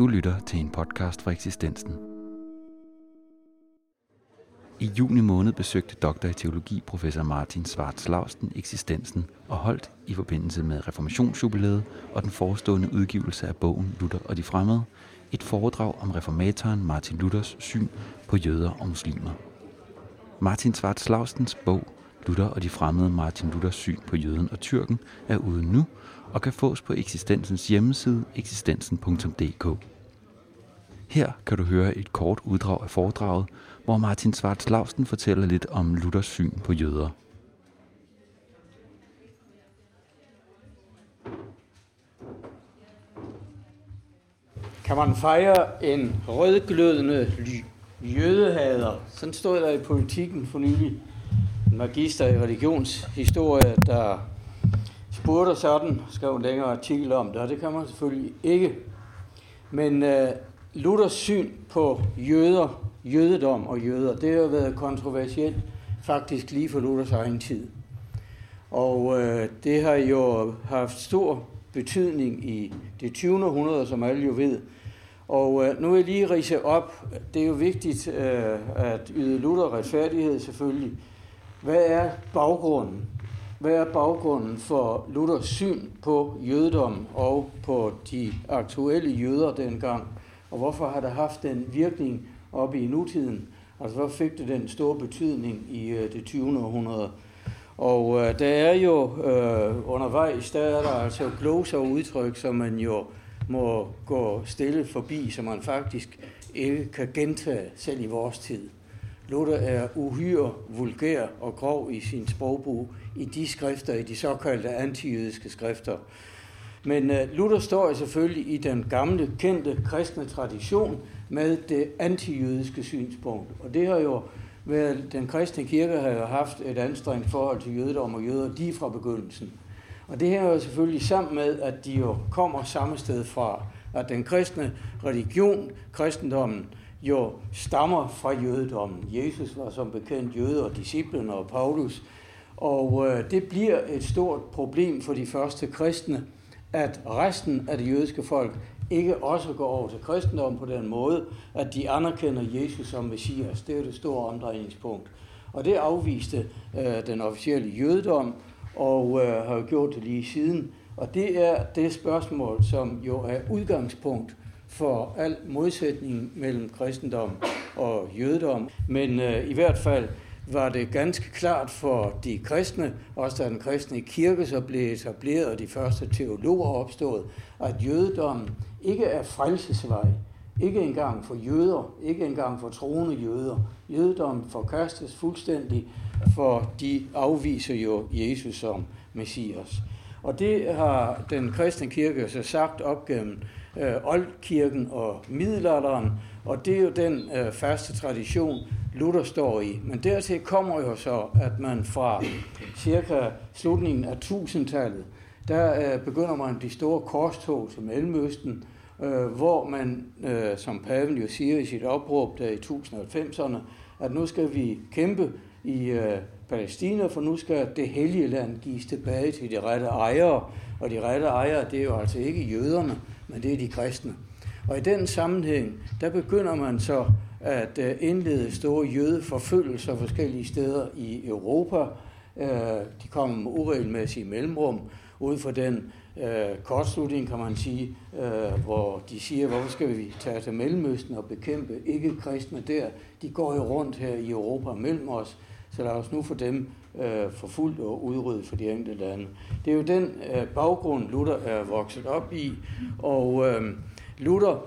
[0.00, 1.92] Du lytter til en podcast fra eksistensen.
[4.78, 10.14] I juni måned besøgte doktor i teologi professor Martin Svarts Lausten eksistensen og holdt i
[10.14, 11.84] forbindelse med reformationsjubilæet
[12.14, 14.82] og den forestående udgivelse af bogen Luther og de fremmede
[15.32, 17.88] et foredrag om reformatoren Martin Luthers syn
[18.28, 19.30] på jøder og muslimer.
[20.40, 21.82] Martin Svarts Laustens bog
[22.26, 25.84] Luther og de fremmede Martin Luthers syn på jøden og tyrken er ude nu
[26.32, 29.66] og kan fås på eksistensens hjemmeside eksistensen.dk.
[31.08, 33.46] Her kan du høre et kort uddrag af foredraget,
[33.84, 37.08] hvor Martin Svarts Lausten fortæller lidt om Luthers syn på jøder.
[44.84, 47.32] Kan man fejre en rødglødende
[48.02, 49.00] jødehader?
[49.08, 51.02] Sådan stod der i politikken for nylig.
[51.72, 54.18] Magister i religionshistorie, der
[55.12, 58.74] spurgte sådan, skrev en længere artikel om det, og det kan man selvfølgelig ikke.
[59.70, 60.28] Men uh,
[60.74, 65.56] Luthers syn på jøder, jødedom og jøder, det har været kontroversielt
[66.02, 67.66] faktisk lige for Luthers egen tid.
[68.70, 71.42] Og uh, det har jo haft stor
[71.72, 73.44] betydning i det 20.
[73.44, 74.60] århundrede, som alle jo ved.
[75.28, 78.14] Og uh, nu vil jeg lige rise op, det er jo vigtigt uh,
[78.76, 80.92] at yde Luther retfærdighed selvfølgelig.
[81.62, 83.08] Hvad er baggrunden?
[83.58, 90.08] Hvad er baggrunden for Luthers syn på jødedom og på de aktuelle jøder dengang?
[90.50, 93.48] Og hvorfor har det haft den virkning op i nutiden?
[93.80, 96.58] Altså, hvor fik det den store betydning i øh, det 20.
[96.58, 97.10] århundrede?
[97.78, 102.54] Og øh, der er jo øh, undervejs, der er der altså gloser og udtryk, som
[102.54, 103.04] man jo
[103.48, 106.18] må gå stille forbi, som man faktisk
[106.54, 108.68] ikke kan gentage selv i vores tid.
[109.30, 114.68] Luther er uhyre vulgær og grov i sin sprogbrug i de skrifter, i de såkaldte
[114.68, 115.96] antijødiske skrifter.
[116.84, 123.50] Men øh, Luther står selvfølgelig i den gamle, kendte kristne tradition med det antijødiske synspunkt.
[123.60, 124.22] Og det har jo
[124.64, 128.74] været, den kristne kirke har jo haft et anstrengt forhold til jødedom og jøder lige
[128.74, 129.52] fra begyndelsen.
[130.08, 133.62] Og det her er jo selvfølgelig sammen med, at de jo kommer samme sted fra.
[133.94, 134.72] At den kristne
[135.04, 136.66] religion, kristendommen,
[137.02, 139.08] jo stammer fra jødedommen.
[139.10, 142.02] Jesus var som bekendt jøde og disciplene og Paulus.
[142.56, 146.26] Og øh, det bliver et stort problem for de første kristne,
[146.72, 148.58] at resten af det jødiske folk
[148.90, 151.24] ikke også går over til kristendom på den måde,
[151.54, 153.62] at de anerkender Jesus som Messias.
[153.62, 155.10] Det er det store omdrejningspunkt.
[155.52, 156.46] Og det afviste
[156.78, 158.34] øh, den officielle jødedom,
[158.76, 160.72] og øh, har jo gjort det lige siden.
[160.96, 164.36] Og det er det spørgsmål, som jo er udgangspunkt
[164.70, 167.30] for al modsætning mellem kristendom
[167.76, 168.68] og jødedom.
[168.88, 170.08] Men øh, i hvert fald
[170.52, 175.46] var det ganske klart for de kristne, også da den kristne kirke så blev etableret,
[175.46, 177.24] og de første teologer opstod,
[177.60, 178.50] at jødedommen
[178.82, 180.06] ikke er frelsesvej.
[180.62, 183.58] Ikke engang for jøder, ikke engang for troende jøder.
[183.88, 185.86] Jødedommen forkastes fuldstændig,
[186.34, 189.82] for de afviser jo Jesus som Messias.
[190.22, 193.38] Og det har den kristne kirke så sagt op gennem
[193.76, 196.12] øh, oldkirken og middelalderen,
[196.44, 198.58] og det er jo den øh, faste tradition,
[198.94, 199.80] Luther står i.
[199.84, 202.24] Men dertil kommer jo så, at man fra
[202.76, 205.04] cirka slutningen af 1000-tallet,
[205.48, 208.64] der øh, begynder man de store korstog til Mellemøsten,
[209.02, 213.56] øh, hvor man, øh, som paven jo siger i sit opråb der i 1090'erne,
[214.00, 215.32] at nu skal vi kæmpe
[215.64, 220.44] i øh, Palæstina, for nu skal det hellige land gives tilbage til de rette ejere.
[220.80, 222.96] Og de rette ejere, det er jo altså ikke jøderne,
[223.32, 224.14] men det er de kristne.
[224.68, 227.04] Og i den sammenhæng, der begynder man så
[227.40, 231.86] at øh, indlede store jødeforfølgelser forskellige steder i Europa.
[232.36, 232.48] Øh,
[233.02, 234.80] de kommer med uregelmæssige mellemrum
[235.20, 235.92] ud fra den
[236.22, 241.16] øh, kortslutning, kan man sige, øh, hvor de siger, hvorfor skal vi tage til Mellemøsten
[241.16, 242.86] og bekæmpe ikke-kristne der?
[243.22, 245.38] De går jo rundt her i Europa mellem os,
[245.70, 246.68] så lad os nu få dem
[246.98, 249.26] øh, forfulgt og udryddet for de enkelte lande.
[249.64, 252.52] Det er jo den øh, baggrund, Luther er vokset op i,
[252.98, 253.62] og øh,
[254.18, 254.64] Luther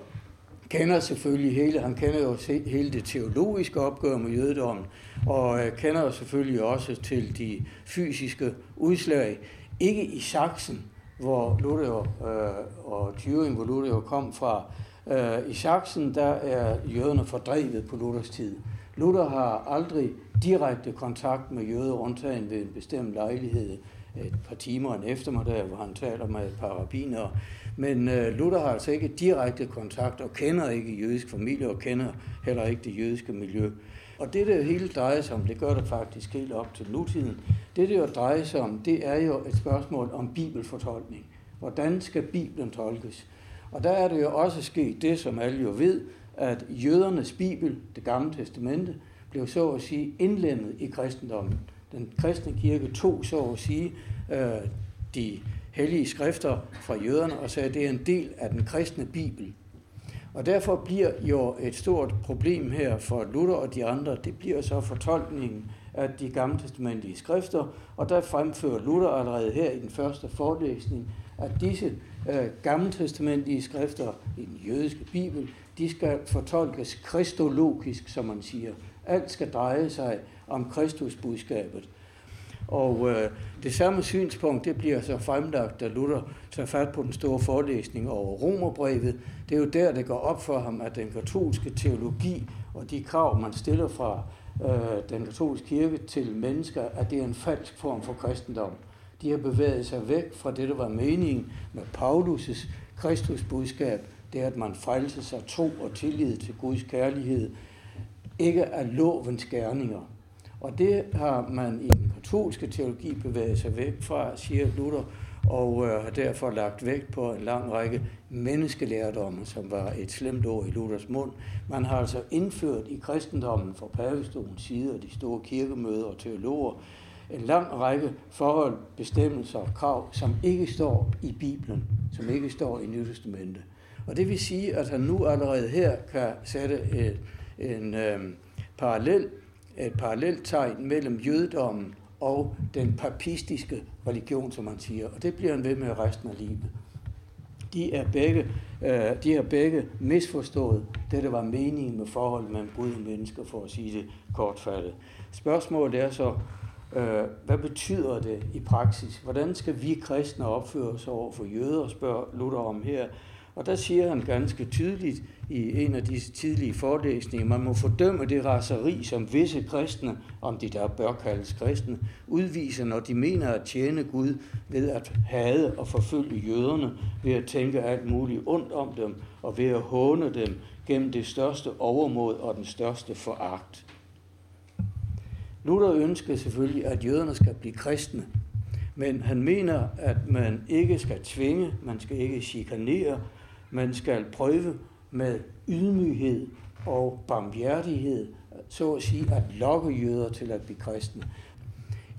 [0.69, 4.85] kender selvfølgelig hele, han kender jo hele det teologiske opgør med jødedommen,
[5.27, 9.39] og øh, kender selvfølgelig også til de fysiske udslag,
[9.79, 10.85] ikke i Sachsen,
[11.19, 14.63] hvor Luther øh, og Thüringen, hvor Luther kom fra.
[15.11, 18.55] Øh, I Sachsen, der er jøderne fordrevet på Luthers tid.
[18.95, 20.09] Luther har aldrig
[20.43, 23.77] direkte kontakt med jøder, undtagen ved en bestemt lejlighed
[24.15, 27.31] et par timer en eftermiddag, hvor han taler med et par rabbinere.
[27.77, 32.07] Men øh, Luther har altså ikke direkte kontakt og kender ikke jødisk familie og kender
[32.45, 33.71] heller ikke det jødiske miljø.
[34.19, 37.39] Og det, det hele drejer sig om, det gør det faktisk helt op til nutiden,
[37.75, 41.25] det, det jo drejer sig om, det er jo et spørgsmål om bibelfortolkning.
[41.59, 43.27] Hvordan skal Bibelen tolkes?
[43.71, 46.01] Og der er det jo også sket det, som alle jo ved,
[46.37, 48.95] at jødernes bibel, det gamle testamente,
[49.29, 51.59] blev så at sige indlemmet i kristendommen.
[51.91, 53.93] Den kristne kirke tog så at sige
[54.31, 54.67] øh,
[55.15, 55.39] de
[55.71, 59.53] hellige skrifter fra jøderne og sagde, at det er en del af den kristne bibel.
[60.33, 64.61] Og derfor bliver jo et stort problem her for Luther og de andre, det bliver
[64.61, 69.89] så fortolkningen af de gamle testamentlige skrifter, og der fremfører Luther allerede her i den
[69.89, 71.93] første forelæsning, at disse
[72.29, 78.73] øh, gammeltestamentlige skrifter i den jødiske bibel, de skal fortolkes kristologisk, som man siger.
[79.05, 81.89] Alt skal dreje sig om Kristusbudskabet.
[82.67, 83.29] Og øh,
[83.63, 86.21] det samme synspunkt, det bliver så fremlagt, da Luther
[86.51, 89.19] tager fat på den store forelæsning over Romerbrevet.
[89.49, 93.03] Det er jo der, det går op for ham, at den katolske teologi og de
[93.03, 94.23] krav, man stiller fra
[94.65, 98.71] øh, den katolske kirke til mennesker, at det er en falsk form for kristendom.
[99.21, 102.67] De har bevæget sig væk fra det, der var meningen med Paulus'
[102.97, 107.51] Kristusbudskab, det er, at man frelser sig tro og tillid til Guds kærlighed,
[108.39, 110.09] ikke af lovens gerninger.
[110.61, 115.03] Og det har man i den katolske teologi bevæget sig væk fra, siger Luther,
[115.49, 120.45] og øh, har derfor lagt vægt på en lang række menneskelærdomme, som var et slemt
[120.45, 121.31] ord i Luthers mund.
[121.69, 126.81] Man har altså indført i kristendommen fra pavestolens side og de store kirkemøder og teologer
[127.29, 132.79] en lang række forhold, bestemmelser og krav, som ikke står i Bibelen, som ikke står
[132.79, 133.63] i Nyttestamentet.
[134.07, 137.19] Og det vil sige, at han nu allerede her kan sætte et,
[137.59, 138.19] en øh,
[138.77, 139.29] parallel,
[139.77, 145.07] et parallelt tegn mellem jødedommen og den papistiske religion, som man siger.
[145.15, 146.59] Og det bliver han ved med resten af livet.
[147.73, 148.47] De er begge,
[148.85, 153.43] øh, de har begge misforstået det, der var meningen med forholdet mellem Gud og mennesker,
[153.43, 154.05] for at sige det
[154.35, 154.93] kortfattet.
[155.31, 156.35] Spørgsmålet er så,
[156.95, 159.17] øh, hvad betyder det i praksis?
[159.17, 163.07] Hvordan skal vi kristne opføre os over for jøder, spørger Luther om her.
[163.55, 168.25] Og der siger han ganske tydeligt i en af disse tidlige forelæsninger, man må fordømme
[168.25, 173.47] det raseri, som visse kristne, om de der bør kaldes kristne, udviser, når de mener
[173.47, 174.37] at tjene Gud
[174.69, 176.91] ved at hade og forfølge jøderne,
[177.23, 180.55] ved at tænke alt muligt ondt om dem og ved at håne dem
[180.87, 183.85] gennem det største overmod og den største foragt.
[185.63, 188.25] Luther ønsker selvfølgelig, at jøderne skal blive kristne,
[188.95, 193.19] men han mener, at man ikke skal tvinge, man skal ikke chikanere,
[193.73, 194.79] man skal prøve
[195.11, 196.47] med ydmyghed
[196.85, 198.27] og barmhjertighed,
[198.69, 201.23] så at sige, at lokke jøder til at blive kristne.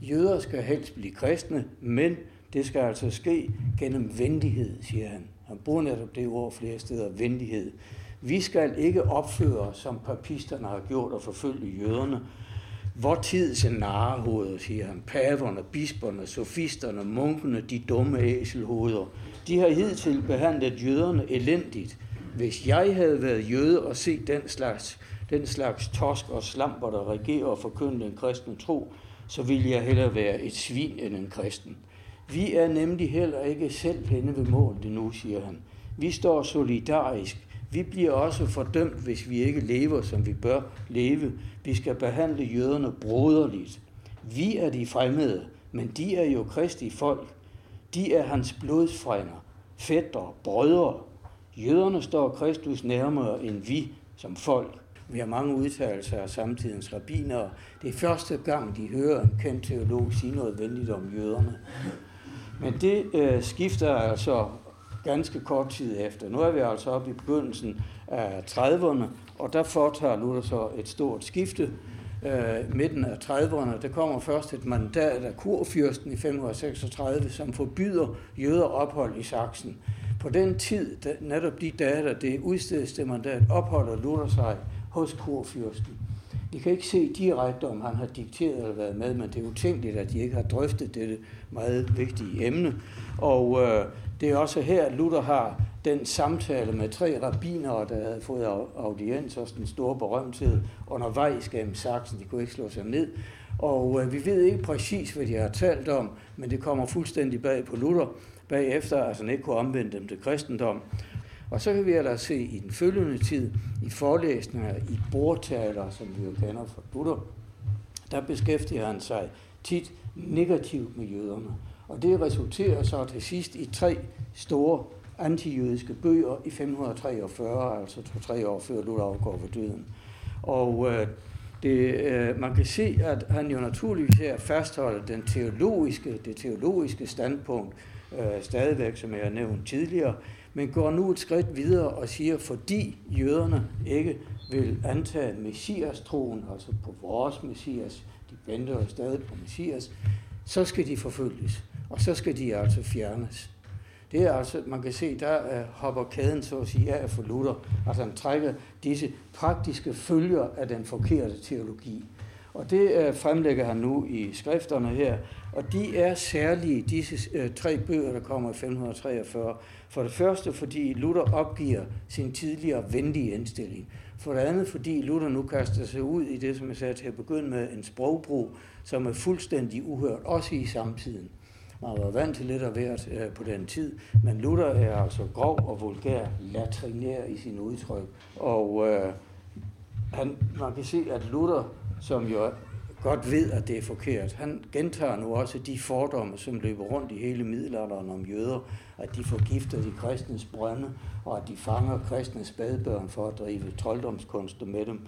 [0.03, 2.17] Jøder skal helst blive kristne, men
[2.53, 5.25] det skal altså ske gennem venlighed, siger han.
[5.45, 7.73] Han bruger netop det ord flere steder, venlighed.
[8.21, 12.21] Vi skal ikke opføre os, som papisterne har gjort, og forfølge jøderne.
[12.95, 15.03] Hvor tid til narrehoveder, siger han.
[15.07, 19.07] Paverne, bisperne, sofisterne, munkene, de dumme æselhoveder.
[19.47, 21.99] De har hidtil behandlet jøderne elendigt.
[22.37, 24.99] Hvis jeg havde været jøde og set den slags,
[25.31, 28.93] den slags tosk og slamper, der regerer og forkynder den kristne tro,
[29.29, 31.77] så ville jeg hellere være et svin end en kristen.
[32.33, 35.59] Vi er nemlig heller ikke selv henne ved målet nu, siger han.
[35.99, 37.47] Vi står solidarisk.
[37.71, 41.33] Vi bliver også fordømt, hvis vi ikke lever, som vi bør leve.
[41.65, 43.81] Vi skal behandle jøderne broderligt.
[44.35, 47.35] Vi er de fremmede, men de er jo kristi folk.
[47.95, 49.45] De er hans blodsfrænder,
[49.77, 51.01] fætter, brødre.
[51.57, 54.79] Jøderne står Kristus nærmere end vi som folk.
[55.09, 57.51] Vi har mange udtalelser af samtidens rabbinere.
[57.83, 61.59] Det er første gang, de hører en kendt teolog sige noget venligt om jøderne.
[62.61, 64.47] Men det øh, skifter altså
[65.05, 66.29] ganske kort tid efter.
[66.29, 69.05] Nu er vi altså oppe i begyndelsen af 30'erne,
[69.39, 71.71] og der foretager Luther så et stort skifte.
[72.25, 78.17] Øh, midten af 30'erne, der kommer først et mandat af kurfyrsten i 536, som forbyder
[78.39, 79.77] jøder ophold i Sachsen.
[80.21, 84.57] På den tid, netop de dage, der det udstedes det mandat, opholder Luther sig
[84.91, 85.99] hos kurfyrsten.
[86.53, 89.49] De kan ikke se direkte, om han har dikteret eller været med, men det er
[89.49, 91.19] utænkeligt, at de ikke har drøftet dette
[91.51, 92.75] meget vigtige emne.
[93.19, 93.85] Og øh,
[94.25, 99.35] det er også her, Luther har den samtale med tre rabbinere, der havde fået audiens
[99.35, 102.19] hos den store berømthed undervejs gennem Sachsen.
[102.19, 103.09] De kunne ikke slå sig ned.
[103.59, 107.43] Og øh, vi ved ikke præcis, hvad de har talt om, men det kommer fuldstændig
[107.43, 108.07] bag på Luther
[108.49, 110.81] bagefter, altså han ikke kunne omvende dem til kristendom.
[111.51, 113.51] Og så kan vi ellers se i den følgende tid,
[113.83, 117.27] i forelæsninger, i bordtaler, som vi jo kender fra Luther,
[118.11, 119.31] der beskæftiger han sig
[119.65, 121.51] tit negativt med jøderne.
[121.89, 123.99] Og det resulterer så til sidst i tre
[124.35, 124.85] store
[125.19, 129.87] antijødiske bøger i 543, altså to-tre år før Luther afgår ved døden.
[130.43, 131.07] Og øh,
[131.63, 137.07] det, øh, man kan se, at han jo naturligvis her fastholder den teologiske, det teologiske
[137.07, 137.75] standpunkt
[138.19, 140.15] øh, stadigvæk, som jeg har nævnt tidligere,
[140.55, 144.19] men går nu et skridt videre og siger, fordi jøderne ikke
[144.51, 149.91] vil antage messias-troen, altså på vores messias, de venter jo stadig på messias,
[150.47, 151.65] så skal de forfølges,
[151.95, 153.51] og så skal de altså fjernes.
[154.13, 157.23] Det er altså, man kan se, der uh, hopper kæden så at sige af for
[157.23, 157.67] Luther.
[157.87, 158.53] Altså han trækker
[158.85, 162.05] disse praktiske følger af den forkerte teologi.
[162.55, 165.19] Og det uh, fremlægger han nu i skrifterne her,
[165.53, 169.57] og de er særlige, disse uh, tre bøger, der kommer i 1543.
[169.89, 173.89] For det første, fordi Luther opgiver sin tidligere venlige indstilling.
[174.19, 177.07] For det andet, fordi Luther nu kaster sig ud i det, som jeg sagde til
[177.07, 178.51] at begynde med, en sprogbrug,
[178.85, 181.31] som er fuldstændig uhørt, også i samtiden.
[181.83, 185.23] Man var vant til lidt af hvert øh, på den tid, men Luther er altså
[185.35, 188.05] grov og vulgær, latrinær i sin udtryk.
[188.37, 189.13] Og øh,
[190.13, 192.51] han, man kan se, at Luther, som jo
[193.03, 194.33] godt ved, at det er forkert.
[194.33, 198.61] Han gentager nu også de fordomme, som løber rundt i hele middelalderen om jøder,
[198.99, 200.91] at de forgifter de kristnes brønde,
[201.25, 205.01] og at de fanger kristnes spædbørn for at drive trolddomskunster med dem,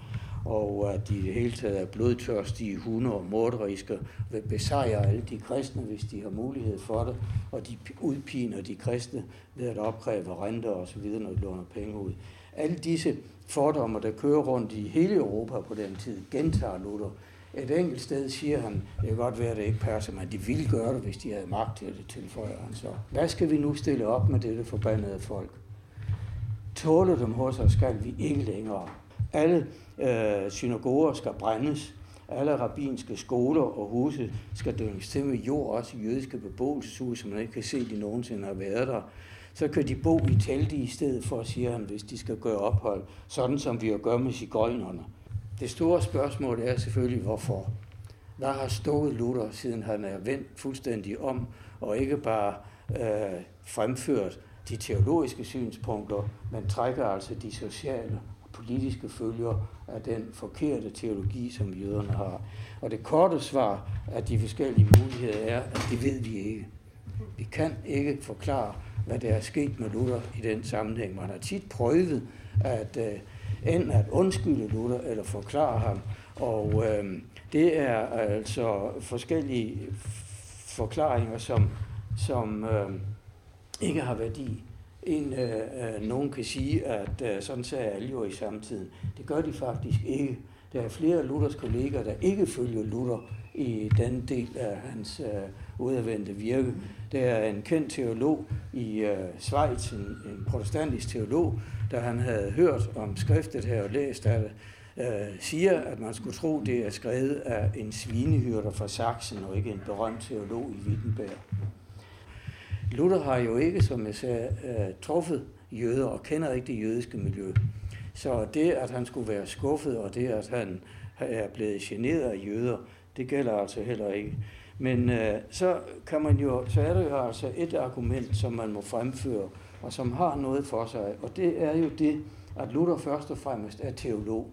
[0.47, 3.99] og at de i det hele taget er blodtørstige hunde og morderiske,
[4.31, 7.17] vil besejre alle de kristne, hvis de har mulighed for det,
[7.53, 9.25] og de udpiner de kristne
[9.55, 12.13] ved at opkræve renter og så videre, når de låner penge ud.
[12.57, 17.11] Alle disse fordomme, der kører rundt i hele Europa på den tid, gentager Luther.
[17.55, 20.39] Et enkelt sted siger han, det kan godt være, at det ikke passer, men de
[20.39, 22.89] ville gøre det, hvis de havde magt til det, tilføjer han så.
[23.11, 25.51] Hvad skal vi nu stille op med dette forbandede folk?
[26.75, 28.89] Tåle dem hos os skal vi ikke længere.
[29.37, 29.67] Alle
[29.99, 31.95] øh, synagoger skal brændes.
[32.29, 37.41] Alle rabbinske skoler og huse skal dynges til med jord, også jødiske beboelseshuse, som man
[37.41, 39.03] ikke kan se, at de nogensinde har været der.
[39.55, 42.57] Så kan de bo i telte i stedet for, siger han, hvis de skal gøre
[42.57, 45.05] ophold, sådan som vi jo gør med cigøjnerne.
[45.61, 47.71] Det store spørgsmål er selvfølgelig, hvorfor.
[48.37, 51.47] Hvad har stået Luther, siden han er vendt fuldstændig om,
[51.81, 52.55] og ikke bare
[52.91, 58.21] øh, fremført de teologiske synspunkter, men trækker altså de sociale
[58.57, 62.41] politiske følger af den forkerte teologi, som jøderne har.
[62.81, 66.67] Og det korte svar af de forskellige muligheder er, at det ved vi ikke.
[67.37, 68.75] Vi kan ikke forklare,
[69.07, 71.17] hvad der er sket med Luther i den sammenhæng.
[71.17, 72.29] Man har tit prøvet
[72.65, 76.01] at øh, enten at undskylde Luther eller forklare ham.
[76.37, 77.21] Og øh,
[77.53, 79.79] det er altså forskellige
[80.67, 81.71] forklaringer, som,
[82.27, 82.91] som øh,
[83.81, 84.63] ikke har værdi.
[85.07, 88.89] En, øh, øh, nogen kan sige, at øh, sådan sagde alle jo i samtiden.
[89.17, 90.39] Det gør de faktisk ikke.
[90.73, 93.19] Der er flere af Luthers kolleger, der ikke følger Luther
[93.55, 95.43] i den del af hans øh,
[95.79, 96.75] udadvendte virke.
[97.13, 101.61] Der er en kendt teolog i øh, Schweiz, en, en protestantisk teolog,
[101.91, 104.51] der han havde hørt om skriftet her og læst af det,
[105.05, 109.57] øh, siger, at man skulle tro, det er skrevet af en svinehyrder fra Sachsen, og
[109.57, 111.39] ikke en berømt teolog i Wittenberg.
[112.93, 117.19] Luther har jo ikke, som jeg sagde, øh, truffet jøder og kender ikke det jødiske
[117.19, 117.53] miljø.
[118.15, 120.81] Så det, at han skulle være skuffet, og det, at han
[121.19, 122.77] er blevet generet af jøder,
[123.17, 124.37] det gælder altså heller ikke.
[124.79, 128.73] Men øh, så kan man jo, så er der jo altså et argument, som man
[128.73, 129.49] må fremføre,
[129.83, 132.23] og som har noget for sig, og det er jo det,
[132.59, 134.51] at Luther først og fremmest er teolog.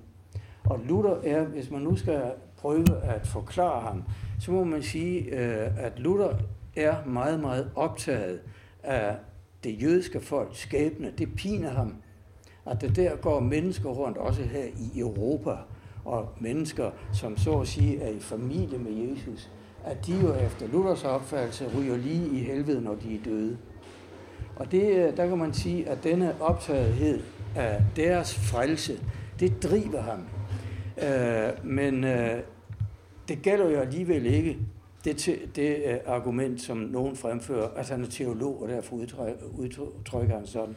[0.63, 2.21] Og Luther er, hvis man nu skal
[2.57, 4.03] prøve at forklare ham,
[4.39, 6.37] så må man sige, øh, at Luther
[6.75, 8.39] er meget, meget optaget
[8.83, 9.15] af
[9.63, 11.13] det jødiske folks skæbne.
[11.17, 11.95] Det piner ham,
[12.65, 15.55] at der der går mennesker rundt, også her i Europa,
[16.05, 19.51] og mennesker, som så at sige er i familie med Jesus,
[19.85, 23.57] at de jo efter Luthers opfattelse ryger lige i helvede, når de er døde.
[24.55, 27.21] Og det, øh, der kan man sige, at denne optagethed
[27.55, 28.99] af deres frelse,
[29.39, 30.25] det driver ham.
[31.03, 32.39] Øh, men øh,
[33.27, 34.57] det gælder jo alligevel ikke
[35.05, 38.95] det, det øh, argument, som nogen fremfører, at han er teolog, og derfor
[39.57, 40.75] udtrykker han sådan.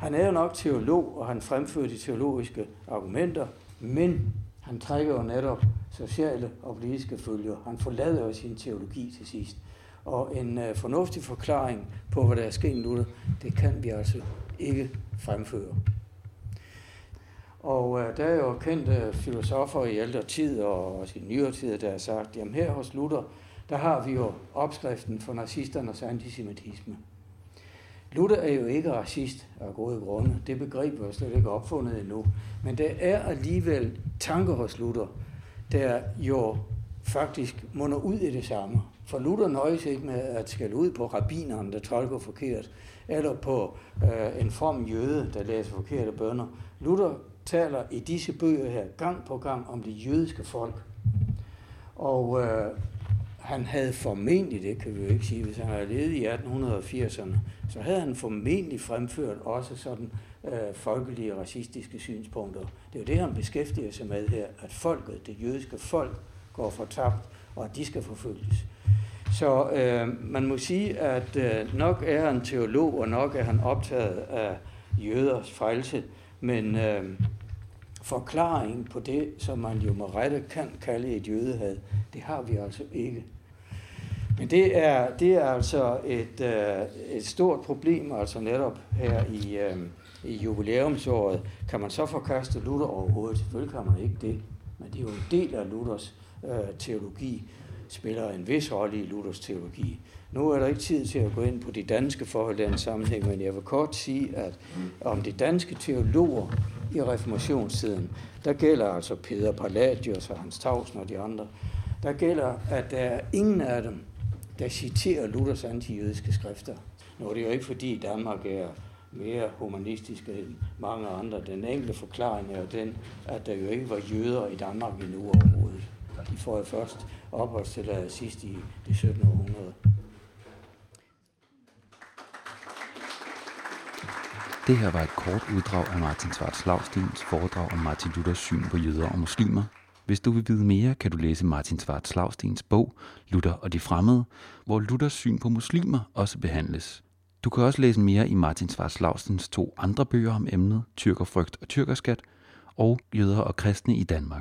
[0.00, 3.46] Han er jo nok teolog, og han fremfører de teologiske argumenter,
[3.80, 7.56] men han trækker jo netop sociale og politiske følger.
[7.64, 9.56] Han forlader jo sin teologi til sidst.
[10.04, 13.04] Og en uh, fornuftig forklaring på, hvad der er sket nu,
[13.42, 14.20] det kan vi altså
[14.58, 15.74] ikke fremføre.
[17.60, 21.78] Og uh, der er jo kendte filosofer i ældre tid og også i nyere tid,
[21.78, 23.22] der har sagt, jamen her hos Luther,
[23.72, 26.96] der har vi jo opskriften for nazisternes antisemitisme.
[28.12, 30.36] Luther er jo ikke racist af gode grunde.
[30.46, 32.24] Det begreb er slet ikke opfundet endnu.
[32.64, 35.06] Men der er alligevel tanker hos Luther,
[35.72, 36.56] der jo
[37.02, 38.82] faktisk munder ud i det samme.
[39.06, 42.70] For Luther nøjes ikke med at skal ud på rabineren, der tolker forkert,
[43.08, 46.46] eller på øh, en from jøde, der læser forkerte bønder.
[46.80, 47.14] Luther
[47.44, 50.82] taler i disse bøger her gang på gang om det jødiske folk.
[51.96, 52.70] Og øh,
[53.42, 57.36] han havde formentlig, det kan vi jo ikke sige, hvis han havde levet i 1880'erne,
[57.70, 60.10] så havde han formentlig fremført også sådan
[60.44, 62.60] øh, folkelige racistiske synspunkter.
[62.60, 66.16] Det er jo det, han beskæftiger sig med her, at folket, det jødiske folk,
[66.52, 68.64] går fortabt, og at de skal forfølges.
[69.32, 73.60] Så øh, man må sige, at øh, nok er han teolog, og nok er han
[73.60, 74.56] optaget af
[74.98, 76.02] jøders frelse,
[76.40, 77.04] men øh,
[78.02, 81.76] forklaring på det, som man jo med rette kan kalde et jødehad,
[82.12, 83.24] det har vi altså ikke.
[84.38, 89.58] Men det er, det er altså et, øh, et stort problem, altså netop her i,
[89.58, 89.76] øh,
[90.24, 91.40] i jubilæumsåret.
[91.68, 93.38] Kan man så forkaste Luther overhovedet?
[93.38, 94.40] Selvfølgelig kan man ikke det,
[94.78, 97.44] men det er jo en del af Luthers øh, teologi,
[97.88, 100.00] spiller en vis rolle i Luthers teologi.
[100.32, 102.78] Nu er der ikke tid til at gå ind på de danske forhold i den
[102.78, 104.58] sammenhæng, men jeg vil kort sige, at
[105.00, 106.48] om de danske teologer
[106.94, 108.10] i reformationstiden,
[108.44, 111.46] der gælder altså Peter Palladius og Hans Tausen og de andre,
[112.02, 114.04] der gælder, at der er ingen af dem,
[114.58, 116.74] der citerer Luthers antijødiske skrifter.
[117.18, 118.68] Nu er det jo ikke fordi Danmark er
[119.12, 121.40] mere humanistisk end mange andre.
[121.46, 122.96] Den enkelte forklaring er den,
[123.28, 125.82] at der jo ikke var jøder i Danmark endnu overhovedet.
[126.30, 128.56] De får jo først opholdstilladelse sidst i
[128.86, 129.28] det 17.
[129.28, 129.91] århundrede.
[134.66, 138.62] Det her var et kort uddrag af Martin Svarts Lavstens foredrag om Martin Luthers syn
[138.62, 139.62] på jøder og muslimer.
[140.06, 142.94] Hvis du vil vide mere, kan du læse Martin Svarts Lavstens bog
[143.28, 144.24] Luther og de fremmede,
[144.66, 147.02] hvor Luthers syn på muslimer også behandles.
[147.44, 151.56] Du kan også læse mere i Martin Svarts Lavstens to andre bøger om emnet, Tyrkerfrygt
[151.60, 152.20] og Tyrkerskat,
[152.76, 154.40] og Jøder og kristne i Danmark.